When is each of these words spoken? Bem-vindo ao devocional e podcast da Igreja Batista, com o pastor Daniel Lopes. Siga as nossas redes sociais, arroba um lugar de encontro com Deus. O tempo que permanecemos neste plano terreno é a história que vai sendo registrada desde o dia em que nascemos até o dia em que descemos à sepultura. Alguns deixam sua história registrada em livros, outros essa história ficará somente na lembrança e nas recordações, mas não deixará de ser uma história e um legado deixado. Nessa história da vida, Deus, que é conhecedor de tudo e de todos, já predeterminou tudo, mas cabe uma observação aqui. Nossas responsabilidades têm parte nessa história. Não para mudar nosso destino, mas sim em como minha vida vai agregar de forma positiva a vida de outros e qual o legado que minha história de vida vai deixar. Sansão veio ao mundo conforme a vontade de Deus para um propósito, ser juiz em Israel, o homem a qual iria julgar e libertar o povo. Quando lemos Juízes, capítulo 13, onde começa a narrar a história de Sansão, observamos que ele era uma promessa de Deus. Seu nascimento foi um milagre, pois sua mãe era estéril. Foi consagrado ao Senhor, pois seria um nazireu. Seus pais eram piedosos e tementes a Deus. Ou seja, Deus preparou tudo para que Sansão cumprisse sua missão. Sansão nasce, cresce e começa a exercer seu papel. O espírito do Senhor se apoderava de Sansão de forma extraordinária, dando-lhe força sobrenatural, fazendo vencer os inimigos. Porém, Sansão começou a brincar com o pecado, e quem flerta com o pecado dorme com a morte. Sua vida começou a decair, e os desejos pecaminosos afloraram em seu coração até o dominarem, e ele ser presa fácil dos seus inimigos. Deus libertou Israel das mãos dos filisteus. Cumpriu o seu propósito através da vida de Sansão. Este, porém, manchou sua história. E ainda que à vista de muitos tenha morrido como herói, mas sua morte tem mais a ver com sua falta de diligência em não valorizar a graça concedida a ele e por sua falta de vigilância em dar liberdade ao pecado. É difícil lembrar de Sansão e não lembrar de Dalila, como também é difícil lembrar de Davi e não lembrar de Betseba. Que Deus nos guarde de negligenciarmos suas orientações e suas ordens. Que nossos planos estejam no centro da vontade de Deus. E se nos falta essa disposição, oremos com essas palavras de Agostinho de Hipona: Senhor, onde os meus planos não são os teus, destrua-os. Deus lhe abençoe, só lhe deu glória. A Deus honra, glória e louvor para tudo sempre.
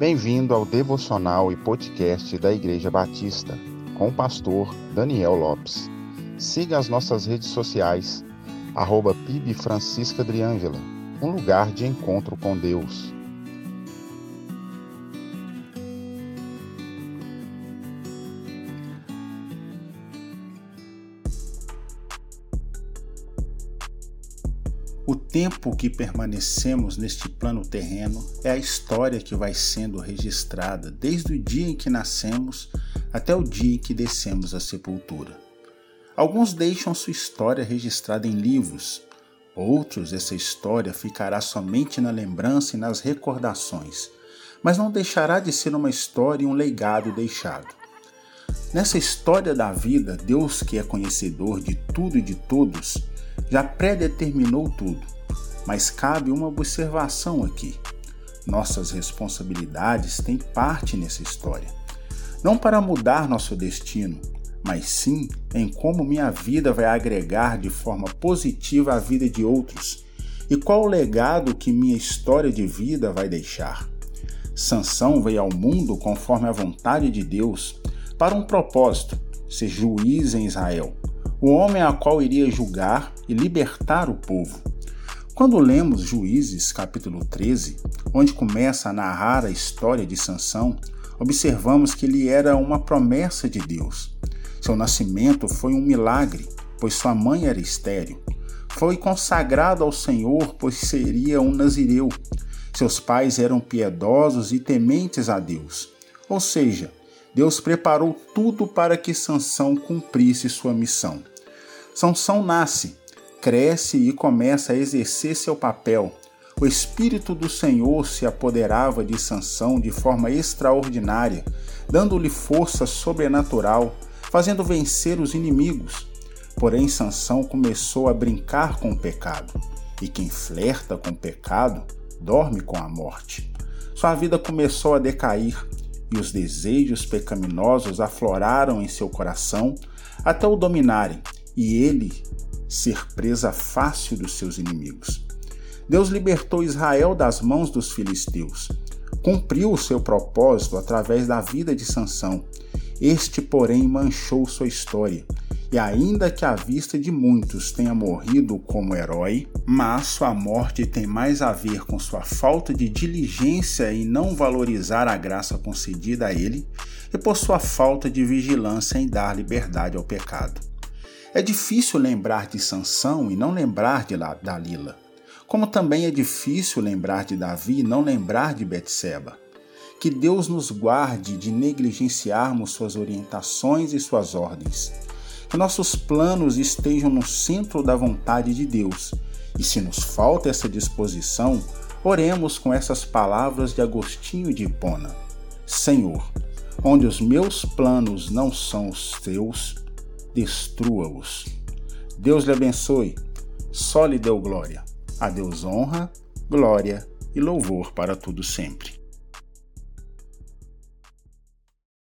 Bem-vindo 0.00 0.54
ao 0.54 0.64
devocional 0.64 1.52
e 1.52 1.56
podcast 1.56 2.38
da 2.38 2.50
Igreja 2.50 2.90
Batista, 2.90 3.54
com 3.98 4.08
o 4.08 4.12
pastor 4.12 4.74
Daniel 4.94 5.34
Lopes. 5.34 5.90
Siga 6.38 6.78
as 6.78 6.88
nossas 6.88 7.26
redes 7.26 7.48
sociais, 7.48 8.24
arroba 8.74 9.14
um 11.20 11.32
lugar 11.32 11.70
de 11.72 11.86
encontro 11.86 12.34
com 12.34 12.56
Deus. 12.56 13.12
O 25.10 25.16
tempo 25.16 25.74
que 25.74 25.90
permanecemos 25.90 26.96
neste 26.96 27.28
plano 27.28 27.66
terreno 27.66 28.24
é 28.44 28.50
a 28.52 28.56
história 28.56 29.18
que 29.18 29.34
vai 29.34 29.52
sendo 29.52 29.98
registrada 29.98 30.88
desde 30.88 31.32
o 31.32 31.38
dia 31.42 31.66
em 31.66 31.74
que 31.74 31.90
nascemos 31.90 32.70
até 33.12 33.34
o 33.34 33.42
dia 33.42 33.74
em 33.74 33.78
que 33.78 33.92
descemos 33.92 34.54
à 34.54 34.60
sepultura. 34.60 35.36
Alguns 36.16 36.54
deixam 36.54 36.94
sua 36.94 37.10
história 37.10 37.64
registrada 37.64 38.28
em 38.28 38.34
livros, 38.34 39.02
outros 39.56 40.12
essa 40.12 40.36
história 40.36 40.94
ficará 40.94 41.40
somente 41.40 42.00
na 42.00 42.12
lembrança 42.12 42.76
e 42.76 42.78
nas 42.78 43.00
recordações, 43.00 44.08
mas 44.62 44.78
não 44.78 44.92
deixará 44.92 45.40
de 45.40 45.50
ser 45.50 45.74
uma 45.74 45.90
história 45.90 46.44
e 46.44 46.46
um 46.46 46.52
legado 46.52 47.10
deixado. 47.10 47.66
Nessa 48.72 48.96
história 48.96 49.56
da 49.56 49.72
vida, 49.72 50.16
Deus, 50.16 50.62
que 50.62 50.78
é 50.78 50.84
conhecedor 50.84 51.60
de 51.60 51.74
tudo 51.92 52.16
e 52.16 52.22
de 52.22 52.36
todos, 52.36 53.10
já 53.50 53.64
predeterminou 53.64 54.68
tudo, 54.70 55.00
mas 55.66 55.90
cabe 55.90 56.30
uma 56.30 56.46
observação 56.46 57.44
aqui. 57.44 57.74
Nossas 58.46 58.90
responsabilidades 58.90 60.18
têm 60.18 60.38
parte 60.38 60.96
nessa 60.96 61.22
história. 61.22 61.68
Não 62.42 62.56
para 62.56 62.80
mudar 62.80 63.28
nosso 63.28 63.54
destino, 63.54 64.18
mas 64.62 64.88
sim 64.88 65.28
em 65.54 65.68
como 65.68 66.04
minha 66.04 66.30
vida 66.30 66.72
vai 66.72 66.86
agregar 66.86 67.58
de 67.58 67.68
forma 67.68 68.08
positiva 68.08 68.94
a 68.94 68.98
vida 68.98 69.28
de 69.28 69.44
outros 69.44 70.04
e 70.48 70.56
qual 70.56 70.82
o 70.82 70.88
legado 70.88 71.54
que 71.54 71.72
minha 71.72 71.96
história 71.96 72.50
de 72.50 72.66
vida 72.66 73.12
vai 73.12 73.28
deixar. 73.28 73.88
Sansão 74.54 75.22
veio 75.22 75.40
ao 75.40 75.52
mundo 75.52 75.96
conforme 75.96 76.48
a 76.48 76.52
vontade 76.52 77.10
de 77.10 77.22
Deus 77.22 77.80
para 78.18 78.34
um 78.34 78.42
propósito, 78.42 79.18
ser 79.48 79.68
juiz 79.68 80.34
em 80.34 80.46
Israel, 80.46 80.94
o 81.40 81.50
homem 81.50 81.80
a 81.80 81.90
qual 81.92 82.20
iria 82.20 82.50
julgar 82.50 83.12
e 83.26 83.32
libertar 83.32 84.10
o 84.10 84.14
povo. 84.14 84.60
Quando 85.34 85.58
lemos 85.58 86.02
Juízes, 86.02 86.70
capítulo 86.70 87.24
13, 87.24 87.78
onde 88.12 88.34
começa 88.34 88.90
a 88.90 88.92
narrar 88.92 89.46
a 89.46 89.50
história 89.50 90.04
de 90.04 90.16
Sansão, 90.16 90.76
observamos 91.18 91.94
que 91.94 92.04
ele 92.04 92.28
era 92.28 92.54
uma 92.56 92.78
promessa 92.78 93.48
de 93.48 93.58
Deus. 93.58 94.14
Seu 94.60 94.76
nascimento 94.76 95.48
foi 95.48 95.72
um 95.72 95.80
milagre, 95.80 96.46
pois 96.78 96.92
sua 96.92 97.14
mãe 97.14 97.46
era 97.46 97.58
estéril. 97.58 98.20
Foi 98.68 98.98
consagrado 98.98 99.82
ao 99.82 99.92
Senhor, 99.92 100.56
pois 100.58 100.74
seria 100.74 101.40
um 101.40 101.54
nazireu. 101.54 102.10
Seus 102.74 103.00
pais 103.00 103.38
eram 103.38 103.60
piedosos 103.60 104.52
e 104.52 104.60
tementes 104.60 105.30
a 105.30 105.40
Deus. 105.40 105.88
Ou 106.28 106.38
seja, 106.38 106.92
Deus 107.34 107.60
preparou 107.60 108.14
tudo 108.34 108.66
para 108.66 108.96
que 108.96 109.14
Sansão 109.14 109.76
cumprisse 109.76 110.48
sua 110.48 110.72
missão. 110.72 111.22
Sansão 111.94 112.42
nasce, 112.42 112.96
cresce 113.40 113.96
e 113.96 114.12
começa 114.12 114.72
a 114.72 114.76
exercer 114.76 115.36
seu 115.36 115.54
papel. 115.54 116.12
O 116.60 116.66
espírito 116.66 117.34
do 117.34 117.48
Senhor 117.48 118.06
se 118.06 118.26
apoderava 118.26 119.04
de 119.04 119.18
Sansão 119.18 119.80
de 119.80 119.90
forma 119.90 120.30
extraordinária, 120.30 121.44
dando-lhe 121.88 122.28
força 122.28 122.84
sobrenatural, 122.84 123.94
fazendo 124.22 124.62
vencer 124.62 125.18
os 125.20 125.32
inimigos. 125.34 126.06
Porém, 126.56 126.88
Sansão 126.88 127.42
começou 127.42 128.08
a 128.08 128.14
brincar 128.14 128.78
com 128.78 128.90
o 128.90 128.98
pecado, 128.98 129.58
e 130.02 130.08
quem 130.08 130.28
flerta 130.28 130.96
com 130.96 131.10
o 131.10 131.16
pecado 131.16 131.82
dorme 132.20 132.60
com 132.60 132.76
a 132.76 132.88
morte. 132.88 133.50
Sua 133.94 134.14
vida 134.14 134.38
começou 134.38 134.94
a 134.94 134.98
decair, 134.98 135.56
e 136.12 136.18
os 136.18 136.32
desejos 136.32 137.06
pecaminosos 137.06 138.00
afloraram 138.00 138.82
em 138.82 138.88
seu 138.88 139.08
coração 139.08 139.74
até 140.24 140.46
o 140.46 140.56
dominarem, 140.56 141.22
e 141.56 141.82
ele 141.82 142.12
ser 142.68 143.06
presa 143.14 143.52
fácil 143.52 144.16
dos 144.16 144.32
seus 144.38 144.58
inimigos. 144.58 145.24
Deus 145.88 146.08
libertou 146.08 146.62
Israel 146.62 147.14
das 147.14 147.40
mãos 147.40 147.70
dos 147.70 147.90
filisteus. 147.90 148.70
Cumpriu 149.22 149.72
o 149.72 149.78
seu 149.78 150.00
propósito 150.00 150.76
através 150.76 151.26
da 151.26 151.40
vida 151.40 151.74
de 151.74 151.84
Sansão. 151.84 152.44
Este, 153.00 153.42
porém, 153.42 153.88
manchou 153.88 154.46
sua 154.46 154.68
história. 154.68 155.24
E 155.72 155.78
ainda 155.78 156.32
que 156.32 156.44
à 156.44 156.56
vista 156.56 156.98
de 156.98 157.12
muitos 157.12 157.70
tenha 157.70 157.94
morrido 157.94 158.58
como 158.58 158.96
herói, 158.96 159.46
mas 159.64 160.08
sua 160.08 160.34
morte 160.34 160.84
tem 160.84 161.06
mais 161.06 161.40
a 161.42 161.52
ver 161.52 161.84
com 161.84 161.96
sua 161.96 162.22
falta 162.22 162.74
de 162.74 162.88
diligência 162.88 163.92
em 163.92 164.04
não 164.04 164.34
valorizar 164.34 165.06
a 165.06 165.16
graça 165.16 165.56
concedida 165.58 166.26
a 166.26 166.32
ele 166.32 166.66
e 167.14 167.18
por 167.18 167.36
sua 167.36 167.60
falta 167.60 168.10
de 168.10 168.24
vigilância 168.24 168.98
em 168.98 169.06
dar 169.06 169.36
liberdade 169.36 169.96
ao 169.96 170.02
pecado. 170.02 170.60
É 171.32 171.40
difícil 171.40 172.00
lembrar 172.00 172.48
de 172.48 172.58
Sansão 172.58 173.30
e 173.30 173.36
não 173.36 173.52
lembrar 173.52 174.04
de 174.04 174.16
Dalila, 174.16 174.98
como 175.46 175.68
também 175.68 176.04
é 176.04 176.10
difícil 176.10 176.82
lembrar 176.82 177.24
de 177.24 177.36
Davi 177.36 177.78
e 177.78 177.84
não 177.84 178.02
lembrar 178.02 178.54
de 178.54 178.64
Betseba. 178.64 179.38
Que 180.00 180.10
Deus 180.10 180.48
nos 180.48 180.72
guarde 180.72 181.36
de 181.36 181.52
negligenciarmos 181.52 182.72
suas 182.72 182.96
orientações 182.96 183.92
e 183.92 184.00
suas 184.00 184.34
ordens. 184.34 184.92
Que 185.50 185.56
nossos 185.56 185.96
planos 185.96 186.58
estejam 186.58 187.10
no 187.10 187.26
centro 187.26 187.82
da 187.82 187.96
vontade 187.96 188.54
de 188.54 188.64
Deus. 188.64 189.12
E 189.58 189.64
se 189.64 189.80
nos 189.80 189.98
falta 189.98 190.48
essa 190.48 190.68
disposição, 190.68 191.60
oremos 192.04 192.56
com 192.56 192.72
essas 192.72 193.04
palavras 193.04 193.74
de 193.74 193.82
Agostinho 193.82 194.54
de 194.54 194.62
Hipona: 194.62 195.12
Senhor, 195.66 196.22
onde 196.84 197.04
os 197.04 197.20
meus 197.20 197.64
planos 197.64 198.30
não 198.30 198.52
são 198.52 198.90
os 198.90 199.10
teus, 199.22 199.74
destrua-os. 200.32 201.46
Deus 202.16 202.44
lhe 202.44 202.52
abençoe, 202.52 203.16
só 203.72 204.06
lhe 204.06 204.20
deu 204.20 204.38
glória. 204.38 204.84
A 205.18 205.28
Deus 205.28 205.64
honra, 205.64 206.12
glória 206.48 207.04
e 207.34 207.40
louvor 207.40 207.92
para 207.92 208.14
tudo 208.14 208.44
sempre. 208.44 208.99